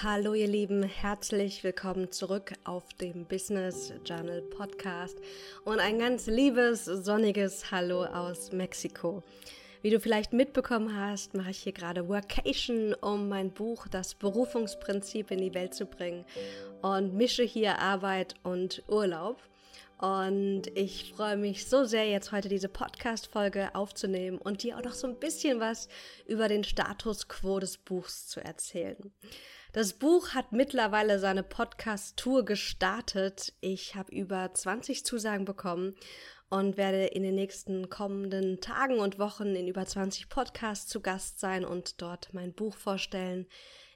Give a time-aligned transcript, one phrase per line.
[0.00, 5.18] Hallo ihr Lieben, herzlich willkommen zurück auf dem Business Journal Podcast
[5.64, 9.22] und ein ganz liebes, sonniges Hallo aus Mexiko.
[9.82, 15.30] Wie du vielleicht mitbekommen hast, mache ich hier gerade Workation, um mein Buch Das Berufungsprinzip
[15.30, 16.24] in die Welt zu bringen
[16.80, 19.40] und mische hier Arbeit und Urlaub.
[19.98, 24.94] Und ich freue mich so sehr, jetzt heute diese Podcast-Folge aufzunehmen und dir auch noch
[24.94, 25.88] so ein bisschen was
[26.26, 29.12] über den Status quo des Buchs zu erzählen.
[29.74, 33.54] Das Buch hat mittlerweile seine Podcast-Tour gestartet.
[33.62, 35.96] Ich habe über 20 Zusagen bekommen
[36.50, 41.40] und werde in den nächsten kommenden Tagen und Wochen in über 20 Podcasts zu Gast
[41.40, 43.46] sein und dort mein Buch vorstellen.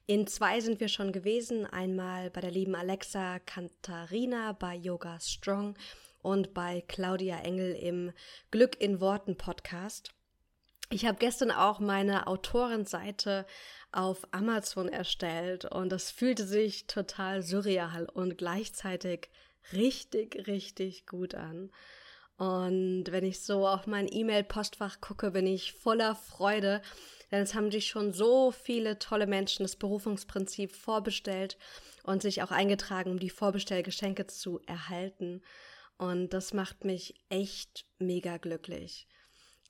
[0.06, 1.66] In zwei sind wir schon gewesen.
[1.66, 5.74] Einmal bei der lieben Alexa Cantarina bei Yoga Strong
[6.22, 8.12] und bei Claudia Engel im
[8.50, 10.14] Glück in Worten Podcast.
[10.88, 13.44] Ich habe gestern auch meine Autorenseite
[13.96, 19.30] auf Amazon erstellt und das fühlte sich total surreal und gleichzeitig
[19.72, 21.70] richtig, richtig gut an.
[22.36, 26.82] Und wenn ich so auf mein E-Mail-Postfach gucke, bin ich voller Freude,
[27.30, 31.56] denn es haben sich schon so viele tolle Menschen das Berufungsprinzip vorbestellt
[32.02, 35.42] und sich auch eingetragen, um die Vorbestellgeschenke zu erhalten.
[35.96, 39.08] Und das macht mich echt mega glücklich.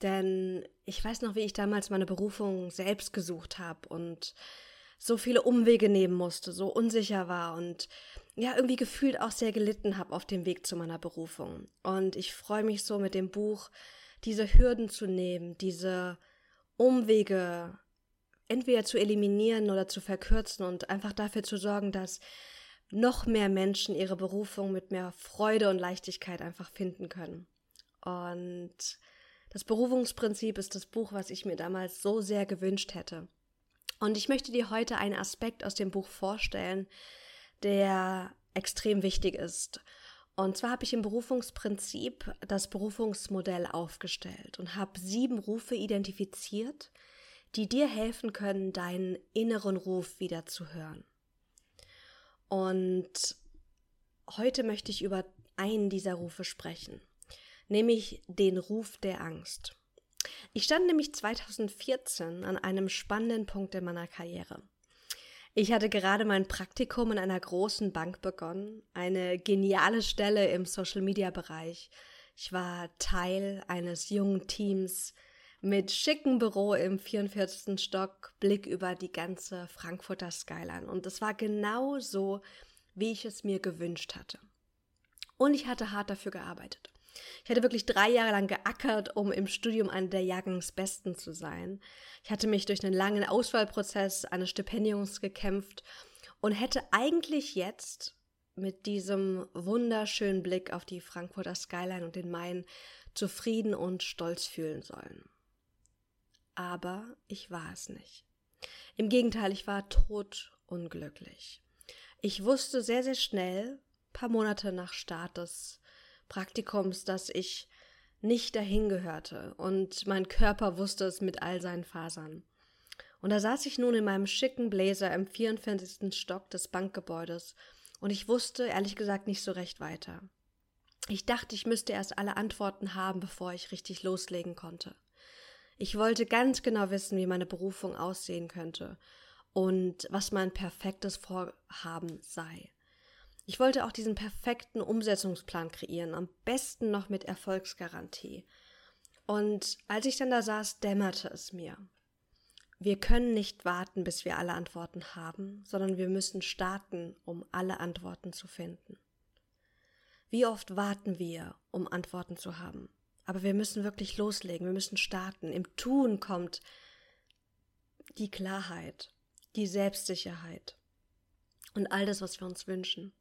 [0.02, 4.34] Denn ich weiß noch, wie ich damals meine Berufung selbst gesucht habe und
[4.98, 7.89] so viele Umwege nehmen musste, so unsicher war und
[8.34, 11.69] ja, irgendwie gefühlt auch sehr gelitten habe auf dem Weg zu meiner Berufung.
[11.83, 13.70] Und ich freue mich so mit dem Buch,
[14.24, 16.19] diese Hürden zu nehmen, diese
[16.77, 17.78] Umwege
[18.48, 22.20] entweder zu eliminieren oder zu verkürzen und einfach dafür zu sorgen, dass
[22.91, 27.47] noch mehr Menschen ihre Berufung mit mehr Freude und Leichtigkeit einfach finden können.
[28.02, 28.98] Und
[29.57, 33.27] das Berufungsprinzip ist das Buch, was ich mir damals so sehr gewünscht hätte.
[33.98, 36.87] Und ich möchte dir heute einen Aspekt aus dem Buch vorstellen,
[37.63, 39.81] der extrem wichtig ist.
[40.35, 46.91] Und zwar habe ich im Berufungsprinzip das Berufungsmodell aufgestellt und habe sieben Rufe identifiziert,
[47.55, 51.03] die dir helfen können, deinen inneren Ruf wieder zu hören.
[52.51, 53.36] Und
[54.36, 55.25] heute möchte ich über
[55.57, 57.01] einen dieser Rufe sprechen,
[57.69, 59.77] nämlich den Ruf der Angst.
[60.53, 64.63] Ich stand nämlich 2014 an einem spannenden Punkt in meiner Karriere.
[65.55, 71.91] Ich hatte gerade mein Praktikum in einer großen Bank begonnen, eine geniale Stelle im Social-Media-Bereich.
[72.37, 75.15] Ich war Teil eines jungen Teams
[75.63, 77.81] mit schicken Büro im 44.
[77.81, 80.87] Stock, Blick über die ganze Frankfurter Skyline.
[80.87, 82.43] Und es war genau so,
[82.95, 84.39] wie ich es mir gewünscht hatte.
[85.39, 86.91] Und ich hatte hart dafür gearbeitet.
[87.45, 91.81] Ich hatte wirklich drei Jahre lang geackert, um im Studium einer der Jahrgangsbesten zu sein.
[92.25, 95.83] Ich hatte mich durch einen langen Auswahlprozess eines Stipendiums gekämpft
[96.41, 98.15] und hätte eigentlich jetzt
[98.57, 102.65] mit diesem wunderschönen Blick auf die Frankfurter Skyline und den Main
[103.15, 105.25] zufrieden und stolz fühlen sollen.
[106.55, 108.25] Aber ich war es nicht.
[108.97, 111.63] Im Gegenteil, ich war totunglücklich.
[112.23, 113.79] Ich wusste sehr, sehr schnell,
[114.13, 115.81] paar Monate nach Start des
[116.29, 117.69] Praktikums, dass ich
[118.20, 122.42] nicht dahin gehörte und mein Körper wusste es mit all seinen Fasern.
[123.20, 126.15] Und da saß ich nun in meinem schicken Bläser im 44.
[126.15, 127.55] Stock des Bankgebäudes
[128.00, 130.23] und ich wusste ehrlich gesagt nicht so recht weiter.
[131.09, 134.97] Ich dachte, ich müsste erst alle Antworten haben, bevor ich richtig loslegen konnte.
[135.79, 138.99] Ich wollte ganz genau wissen, wie meine Berufung aussehen könnte
[139.53, 142.73] und was mein perfektes Vorhaben sei.
[143.49, 148.44] Ich wollte auch diesen perfekten Umsetzungsplan kreieren, am besten noch mit Erfolgsgarantie.
[149.25, 151.76] Und als ich dann da saß, dämmerte es mir.
[152.79, 157.81] Wir können nicht warten, bis wir alle Antworten haben, sondern wir müssen starten, um alle
[157.81, 158.99] Antworten zu finden.
[160.29, 162.90] Wie oft warten wir, um Antworten zu haben?
[163.25, 165.52] Aber wir müssen wirklich loslegen, wir müssen starten.
[165.52, 166.61] Im Tun kommt
[168.19, 169.11] die Klarheit,
[169.55, 170.76] die Selbstsicherheit
[171.75, 173.12] und all das, was wir uns wünschen.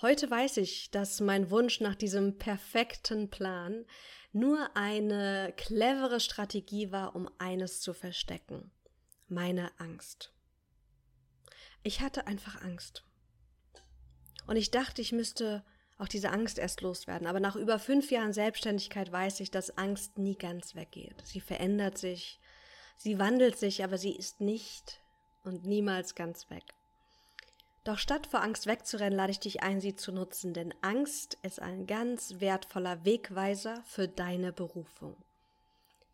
[0.00, 3.84] Heute weiß ich, dass mein Wunsch nach diesem perfekten Plan
[4.32, 8.70] nur eine clevere Strategie war, um eines zu verstecken.
[9.26, 10.32] Meine Angst.
[11.82, 13.04] Ich hatte einfach Angst.
[14.46, 15.64] Und ich dachte, ich müsste
[15.98, 17.26] auch diese Angst erst loswerden.
[17.26, 21.22] Aber nach über fünf Jahren Selbstständigkeit weiß ich, dass Angst nie ganz weggeht.
[21.24, 22.38] Sie verändert sich,
[22.96, 25.00] sie wandelt sich, aber sie ist nicht
[25.42, 26.77] und niemals ganz weg.
[27.84, 31.60] Doch statt vor Angst wegzurennen, lade ich dich ein, sie zu nutzen, denn Angst ist
[31.60, 35.16] ein ganz wertvoller Wegweiser für deine Berufung.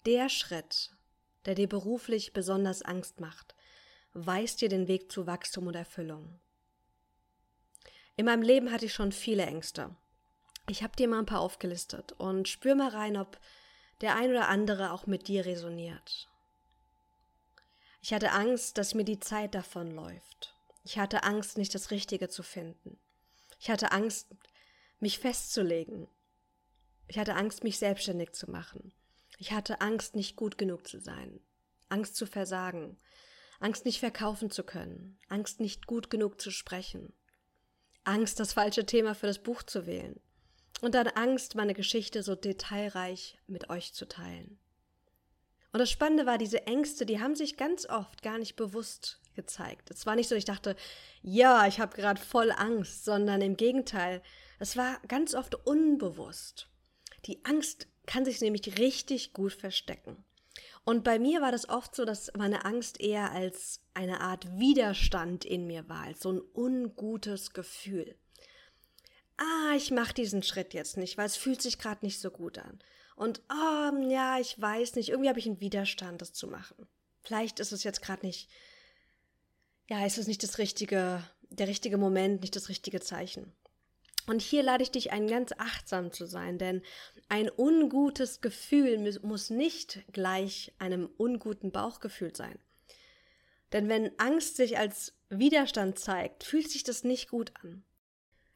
[0.07, 0.91] Der Schritt,
[1.47, 3.55] der dir beruflich besonders Angst macht,
[4.13, 6.39] weist dir den Weg zu Wachstum und Erfüllung.
[8.17, 9.97] In meinem Leben hatte ich schon viele Ängste.
[10.69, 13.39] Ich habe dir mal ein paar aufgelistet und spür mal rein, ob
[14.01, 16.29] der ein oder andere auch mit dir resoniert.
[18.01, 20.54] Ich hatte Angst, dass mir die Zeit davonläuft.
[20.85, 22.99] Ich hatte Angst, nicht das Richtige zu finden.
[23.59, 24.29] Ich hatte Angst,
[25.01, 26.09] mich festzulegen.
[27.09, 28.93] Ich hatte Angst, mich selbstständig zu machen.
[29.39, 31.41] Ich hatte Angst, nicht gut genug zu sein.
[31.89, 32.99] Angst zu versagen.
[33.61, 35.19] Angst, nicht verkaufen zu können.
[35.29, 37.15] Angst, nicht gut genug zu sprechen.
[38.05, 40.21] Angst, das falsche Thema für das Buch zu wählen.
[40.83, 44.59] Und dann Angst, meine Geschichte so detailreich mit euch zu teilen.
[45.73, 49.91] Und das Spannende war, diese Ängste, die haben sich ganz oft gar nicht bewusst gezeigt.
[49.91, 50.77] Es war nicht so, ich dachte,
[51.23, 54.23] ja, ich habe gerade voll Angst, sondern im Gegenteil,
[54.59, 56.69] es war ganz oft unbewusst.
[57.27, 60.25] Die Angst kann sich nämlich richtig gut verstecken.
[60.85, 65.45] Und bei mir war das oft so, dass meine Angst eher als eine Art Widerstand
[65.45, 68.17] in mir war, als so ein ungutes Gefühl.
[69.39, 72.59] Ah, ich mache diesen Schritt jetzt nicht, weil es fühlt sich gerade nicht so gut
[72.59, 72.79] an.
[73.17, 76.87] Und oh, ja, ich weiß nicht, irgendwie habe ich einen Widerstand, das zu machen.
[77.23, 78.51] Vielleicht ist es jetzt gerade nicht,
[79.89, 83.53] ja, ist es nicht das richtige, der richtige Moment, nicht das richtige Zeichen.
[84.27, 86.83] Und hier lade ich dich ein, ganz achtsam zu sein, denn
[87.29, 92.59] ein ungutes Gefühl muss nicht gleich einem unguten Bauchgefühl sein.
[93.73, 97.85] Denn wenn Angst sich als Widerstand zeigt, fühlt sich das nicht gut an.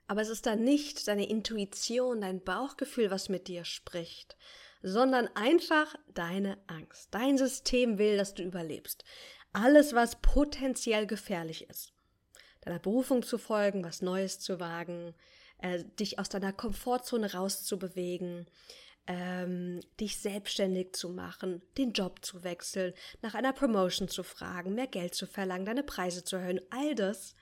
[0.06, 4.38] Aber es ist dann nicht deine Intuition, dein Bauchgefühl, was mit dir spricht,
[4.80, 7.08] sondern einfach deine Angst.
[7.10, 9.04] Dein System will, dass du überlebst.
[9.52, 11.92] Alles, was potenziell gefährlich ist.
[12.62, 15.14] Deiner Berufung zu folgen, was Neues zu wagen,
[15.58, 18.46] äh, dich aus deiner Komfortzone rauszubewegen,
[19.06, 22.92] ähm, dich selbstständig zu machen, den Job zu wechseln,
[23.22, 26.60] nach einer Promotion zu fragen, mehr Geld zu verlangen, deine Preise zu erhöhen.
[26.70, 27.34] All das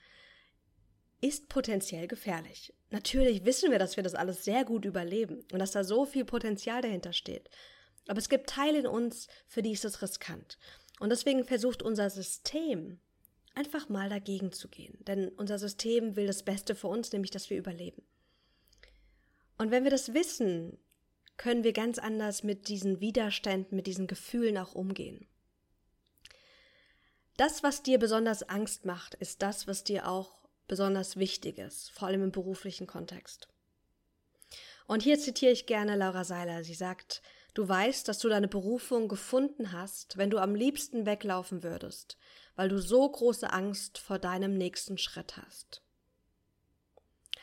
[1.19, 2.73] ist potenziell gefährlich.
[2.89, 6.23] Natürlich wissen wir, dass wir das alles sehr gut überleben und dass da so viel
[6.23, 7.49] Potenzial dahinter steht.
[8.07, 10.57] Aber es gibt Teile in uns, für die ist es riskant.
[10.99, 12.99] Und deswegen versucht unser System
[13.55, 14.97] einfach mal dagegen zu gehen.
[15.05, 18.03] Denn unser System will das Beste für uns, nämlich dass wir überleben.
[19.57, 20.77] Und wenn wir das wissen,
[21.37, 25.27] können wir ganz anders mit diesen Widerständen, mit diesen Gefühlen auch umgehen.
[27.37, 32.07] Das, was dir besonders Angst macht, ist das, was dir auch besonders wichtig ist, vor
[32.07, 33.47] allem im beruflichen Kontext.
[34.87, 36.63] Und hier zitiere ich gerne Laura Seiler.
[36.63, 37.21] Sie sagt,
[37.57, 42.17] du weißt, dass du deine Berufung gefunden hast, wenn du am liebsten weglaufen würdest,
[42.55, 45.81] weil du so große Angst vor deinem nächsten Schritt hast.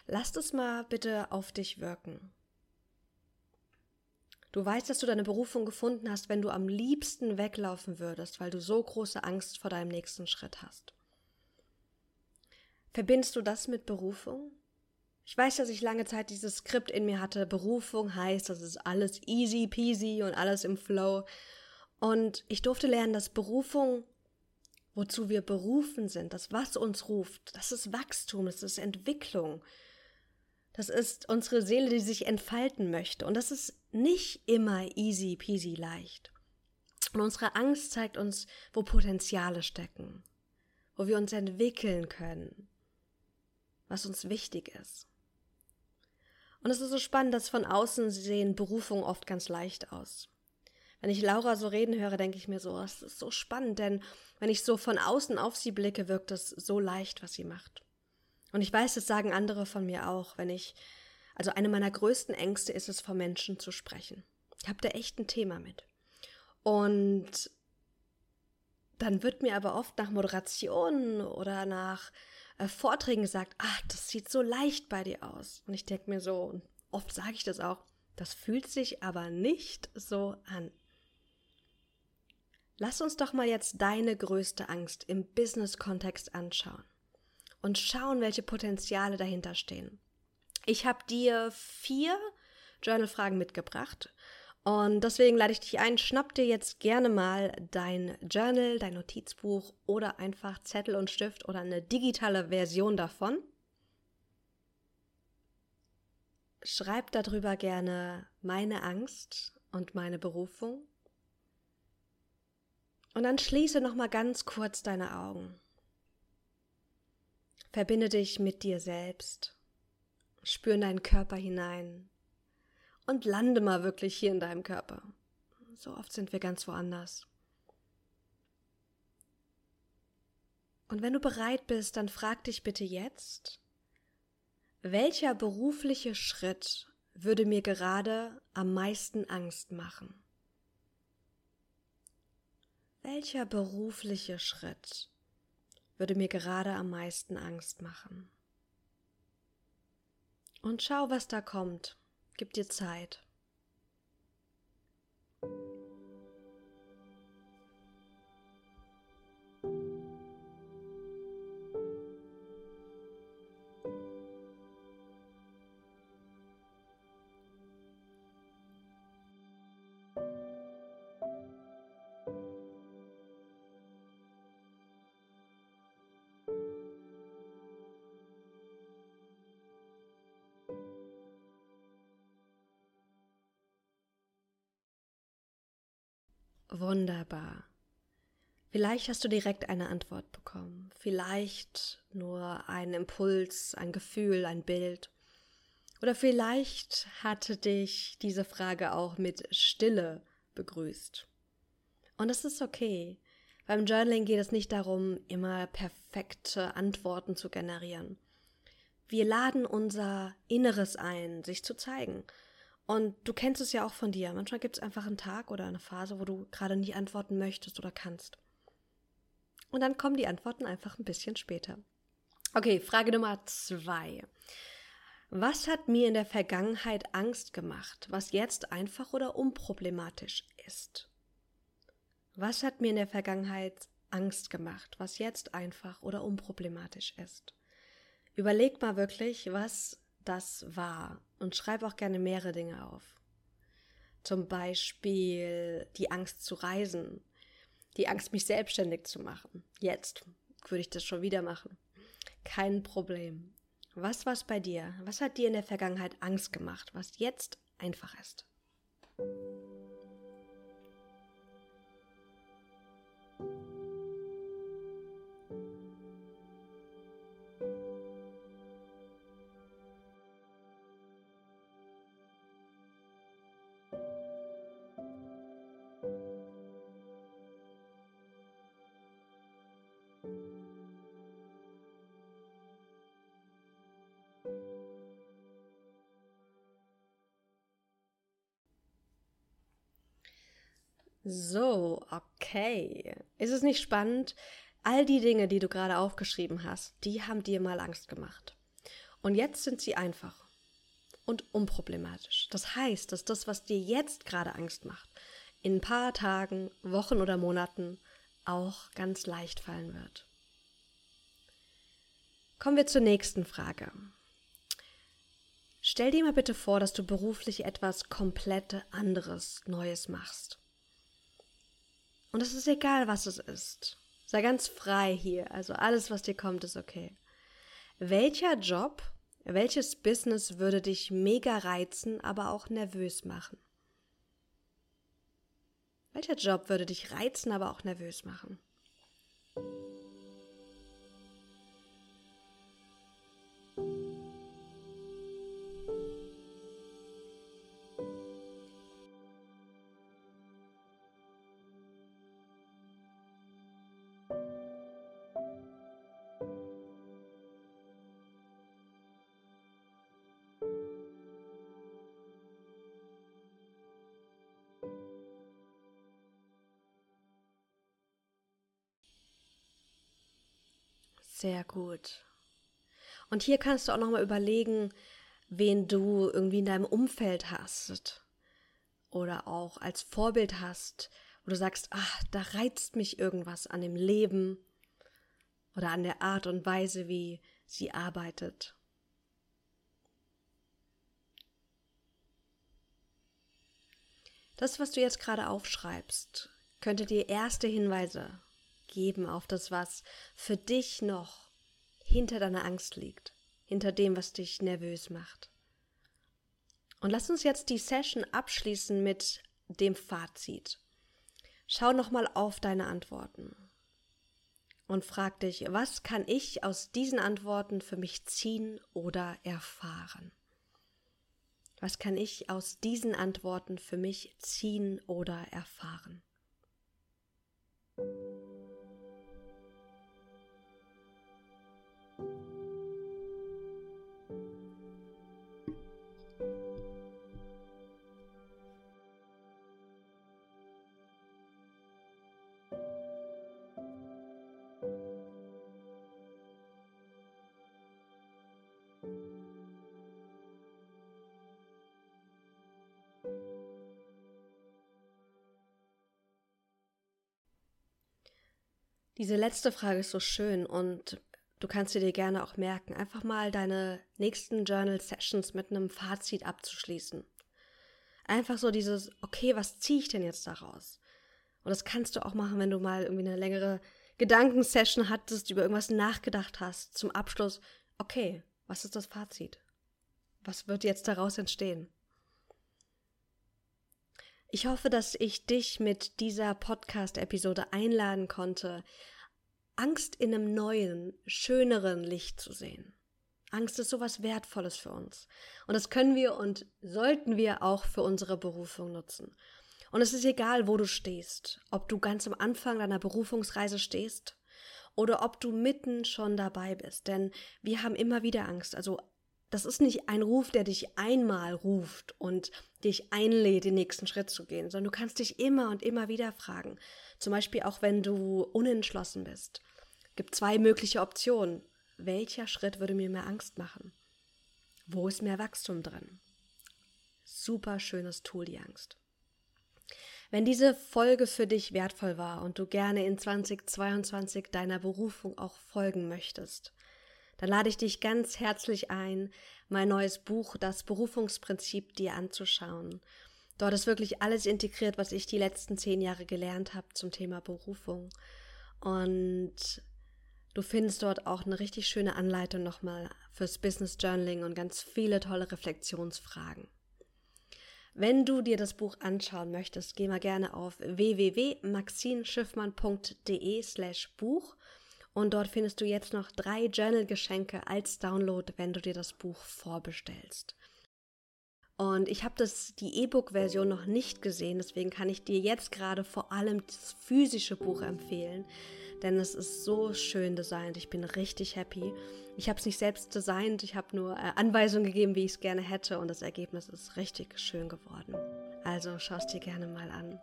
[0.06, 2.32] Lass es mal bitte auf dich wirken.
[4.52, 8.50] Du weißt, dass du deine Berufung gefunden hast, wenn du am liebsten weglaufen würdest, weil
[8.50, 10.94] du so große Angst vor deinem nächsten Schritt hast.
[12.92, 14.52] Verbindest du das mit Berufung?
[15.26, 17.46] Ich weiß, dass ich lange Zeit dieses Skript in mir hatte.
[17.46, 21.24] Berufung heißt, das ist alles easy peasy und alles im Flow.
[21.98, 24.04] Und ich durfte lernen, dass Berufung,
[24.94, 29.64] wozu wir berufen sind, das, was uns ruft, das ist Wachstum, das ist Entwicklung.
[30.74, 33.26] Das ist unsere Seele, die sich entfalten möchte.
[33.26, 36.32] Und das ist nicht immer easy peasy leicht.
[37.14, 40.22] Und unsere Angst zeigt uns, wo Potenziale stecken,
[40.96, 42.68] wo wir uns entwickeln können,
[43.88, 45.06] was uns wichtig ist.
[46.64, 50.30] Und es ist so spannend, dass von außen sehen Berufungen oft ganz leicht aus.
[51.02, 54.02] Wenn ich Laura so reden höre, denke ich mir so, es ist so spannend, denn
[54.40, 57.82] wenn ich so von außen auf sie blicke, wirkt es so leicht, was sie macht.
[58.52, 60.74] Und ich weiß, das sagen andere von mir auch, wenn ich,
[61.34, 64.24] also eine meiner größten Ängste ist es, vor Menschen zu sprechen.
[64.62, 65.86] Ich habe da echt ein Thema mit.
[66.62, 67.50] Und
[68.98, 72.10] dann wird mir aber oft nach Moderation oder nach
[72.58, 75.62] äh, Vorträgen gesagt, ach, das sieht so leicht bei dir aus.
[75.66, 77.84] Und ich denke mir so, und oft sage ich das auch,
[78.16, 80.70] das fühlt sich aber nicht so an.
[82.78, 86.84] Lass uns doch mal jetzt deine größte Angst im Business-Kontext anschauen
[87.62, 90.00] und schauen, welche Potenziale dahinter stehen.
[90.66, 92.18] Ich habe dir vier
[92.82, 94.12] Journal-Fragen mitgebracht
[94.64, 99.74] und deswegen lade ich dich ein, schnapp dir jetzt gerne mal dein Journal, dein Notizbuch
[99.84, 103.38] oder einfach Zettel und Stift oder eine digitale Version davon.
[106.62, 110.80] Schreib darüber gerne meine Angst und meine Berufung.
[113.12, 115.60] Und dann schließe noch mal ganz kurz deine Augen.
[117.70, 119.54] Verbinde dich mit dir selbst.
[120.42, 122.08] Spür in deinen Körper hinein
[123.06, 125.02] und lande mal wirklich hier in deinem Körper.
[125.76, 127.26] So oft sind wir ganz woanders.
[130.88, 133.60] Und wenn du bereit bist, dann frag dich bitte jetzt,
[134.82, 140.22] welcher berufliche Schritt würde mir gerade am meisten Angst machen?
[143.02, 145.08] Welcher berufliche Schritt
[145.98, 148.28] würde mir gerade am meisten Angst machen?
[150.62, 151.96] Und schau, was da kommt.
[152.36, 153.20] Gib dir Zeit.
[186.76, 187.62] Wunderbar.
[188.72, 195.08] Vielleicht hast du direkt eine Antwort bekommen, vielleicht nur einen Impuls, ein Gefühl, ein Bild.
[196.02, 200.20] Oder vielleicht hatte dich diese Frage auch mit Stille
[200.56, 201.28] begrüßt.
[202.16, 203.20] Und das ist okay.
[203.68, 208.18] Beim Journaling geht es nicht darum, immer perfekte Antworten zu generieren.
[209.06, 212.24] Wir laden unser Inneres ein, sich zu zeigen
[212.86, 214.32] und du kennst es ja auch von dir.
[214.32, 217.78] Manchmal gibt es einfach einen Tag oder eine Phase, wo du gerade nicht antworten möchtest
[217.78, 218.38] oder kannst.
[219.70, 221.78] Und dann kommen die Antworten einfach ein bisschen später.
[222.52, 224.22] Okay, Frage Nummer zwei.
[225.30, 231.08] Was hat mir in der Vergangenheit Angst gemacht, was jetzt einfach oder unproblematisch ist?
[232.36, 237.54] Was hat mir in der Vergangenheit Angst gemacht, was jetzt einfach oder unproblematisch ist?
[238.36, 243.20] Überleg mal wirklich, was das war und schreib auch gerne mehrere Dinge auf.
[244.22, 247.22] Zum Beispiel die Angst zu reisen,
[247.96, 249.62] die Angst, mich selbstständig zu machen.
[249.80, 250.24] Jetzt
[250.68, 251.76] würde ich das schon wieder machen.
[252.42, 253.54] Kein Problem.
[253.94, 254.94] Was war es bei dir?
[255.04, 258.44] Was hat dir in der Vergangenheit Angst gemacht, was jetzt einfach ist?
[291.24, 293.16] So, okay.
[293.38, 294.36] Ist es nicht spannend?
[294.82, 298.54] All die Dinge, die du gerade aufgeschrieben hast, die haben dir mal Angst gemacht.
[299.22, 300.44] Und jetzt sind sie einfach
[301.24, 302.48] und unproblematisch.
[302.50, 305.08] Das heißt, dass das, was dir jetzt gerade Angst macht,
[305.62, 307.98] in ein paar Tagen, Wochen oder Monaten
[308.44, 310.26] auch ganz leicht fallen wird.
[312.58, 313.90] Kommen wir zur nächsten Frage.
[315.80, 320.58] Stell dir mal bitte vor, dass du beruflich etwas komplett anderes, Neues machst.
[322.34, 323.96] Und es ist egal, was es ist.
[324.26, 325.52] Sei ganz frei hier.
[325.52, 327.16] Also alles, was dir kommt, ist okay.
[328.00, 329.04] Welcher Job,
[329.44, 333.60] welches Business würde dich mega reizen, aber auch nervös machen?
[336.12, 338.58] Welcher Job würde dich reizen, aber auch nervös machen?
[371.44, 372.24] Sehr gut.
[373.28, 374.94] Und hier kannst du auch nochmal überlegen,
[375.50, 378.24] wen du irgendwie in deinem Umfeld hast
[379.10, 381.10] oder auch als Vorbild hast,
[381.44, 384.56] wo du sagst, ach, da reizt mich irgendwas an dem Leben
[385.76, 388.74] oder an der Art und Weise, wie sie arbeitet.
[394.56, 396.48] Das, was du jetzt gerade aufschreibst,
[396.80, 398.40] könnte dir erste Hinweise
[398.94, 400.02] geben auf das, was
[400.34, 401.50] für dich noch
[402.04, 403.34] hinter deiner Angst liegt,
[403.64, 405.50] hinter dem, was dich nervös macht.
[407.00, 410.78] Und lass uns jetzt die Session abschließen mit dem Fazit.
[411.66, 413.54] Schau nochmal auf deine Antworten
[414.86, 420.32] und frag dich, was kann ich aus diesen Antworten für mich ziehen oder erfahren?
[421.80, 426.22] Was kann ich aus diesen Antworten für mich ziehen oder erfahren?
[459.18, 461.20] Diese letzte Frage ist so schön und
[461.60, 462.94] du kannst sie dir gerne auch merken.
[462.94, 467.24] Einfach mal deine nächsten Journal Sessions mit einem Fazit abzuschließen.
[468.26, 470.98] Einfach so dieses, okay, was ziehe ich denn jetzt daraus?
[471.62, 473.80] Und das kannst du auch machen, wenn du mal irgendwie eine längere
[474.18, 476.98] Gedankensession hattest, über irgendwas nachgedacht hast.
[476.98, 477.60] Zum Abschluss,
[477.98, 479.58] okay, was ist das Fazit?
[480.42, 481.88] Was wird jetzt daraus entstehen?
[484.54, 488.84] Ich hoffe, dass ich dich mit dieser Podcast-Episode einladen konnte,
[489.74, 492.94] Angst in einem neuen, schöneren Licht zu sehen.
[493.50, 495.26] Angst ist sowas Wertvolles für uns.
[495.66, 499.34] Und das können wir und sollten wir auch für unsere Berufung nutzen.
[499.90, 504.36] Und es ist egal, wo du stehst, ob du ganz am Anfang deiner Berufungsreise stehst
[504.94, 507.08] oder ob du mitten schon dabei bist.
[507.08, 507.32] Denn
[507.62, 508.76] wir haben immer wieder Angst.
[508.76, 509.00] Also
[509.54, 512.50] das ist nicht ein Ruf, der dich einmal ruft und
[512.84, 516.32] dich einlädt, den nächsten Schritt zu gehen, sondern du kannst dich immer und immer wieder
[516.32, 516.78] fragen.
[517.18, 519.62] Zum Beispiel auch wenn du unentschlossen bist.
[520.16, 521.62] Gibt zwei mögliche Optionen.
[521.96, 523.92] Welcher Schritt würde mir mehr Angst machen?
[524.86, 526.20] Wo ist mehr Wachstum drin?
[527.24, 528.96] Super schönes Tool, die Angst.
[530.30, 535.54] Wenn diese Folge für dich wertvoll war und du gerne in 2022 deiner Berufung auch
[535.54, 536.72] folgen möchtest,
[537.38, 539.30] dann lade ich dich ganz herzlich ein,
[539.68, 543.00] mein neues Buch Das Berufungsprinzip dir anzuschauen.
[543.58, 547.40] Dort ist wirklich alles integriert, was ich die letzten zehn Jahre gelernt habe zum Thema
[547.40, 548.10] Berufung.
[548.80, 549.82] Und
[550.54, 555.20] du findest dort auch eine richtig schöne Anleitung nochmal fürs Business Journaling und ganz viele
[555.20, 556.68] tolle Reflexionsfragen.
[557.96, 564.56] Wenn du dir das Buch anschauen möchtest, geh mal gerne auf www.maxinschiffmann.de slash Buch
[565.14, 569.38] und dort findest du jetzt noch drei Journal-Geschenke als Download, wenn du dir das Buch
[569.38, 570.54] vorbestellst.
[571.76, 572.44] Und ich habe
[572.78, 577.56] die E-Book-Version noch nicht gesehen, deswegen kann ich dir jetzt gerade vor allem das physische
[577.56, 578.44] Buch empfehlen,
[579.02, 580.76] denn es ist so schön designt.
[580.76, 581.92] Ich bin richtig happy.
[582.36, 585.40] Ich habe es nicht selbst designt, ich habe nur äh, Anweisungen gegeben, wie ich es
[585.40, 588.14] gerne hätte und das Ergebnis ist richtig schön geworden.
[588.64, 590.18] Also schau es dir gerne mal an.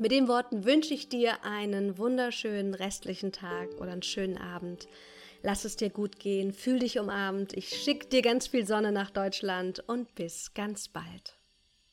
[0.00, 4.88] Mit den Worten wünsche ich dir einen wunderschönen restlichen Tag oder einen schönen Abend.
[5.42, 7.52] Lass es dir gut gehen, fühl dich umarmt.
[7.52, 11.39] Ich schicke dir ganz viel Sonne nach Deutschland und bis ganz bald.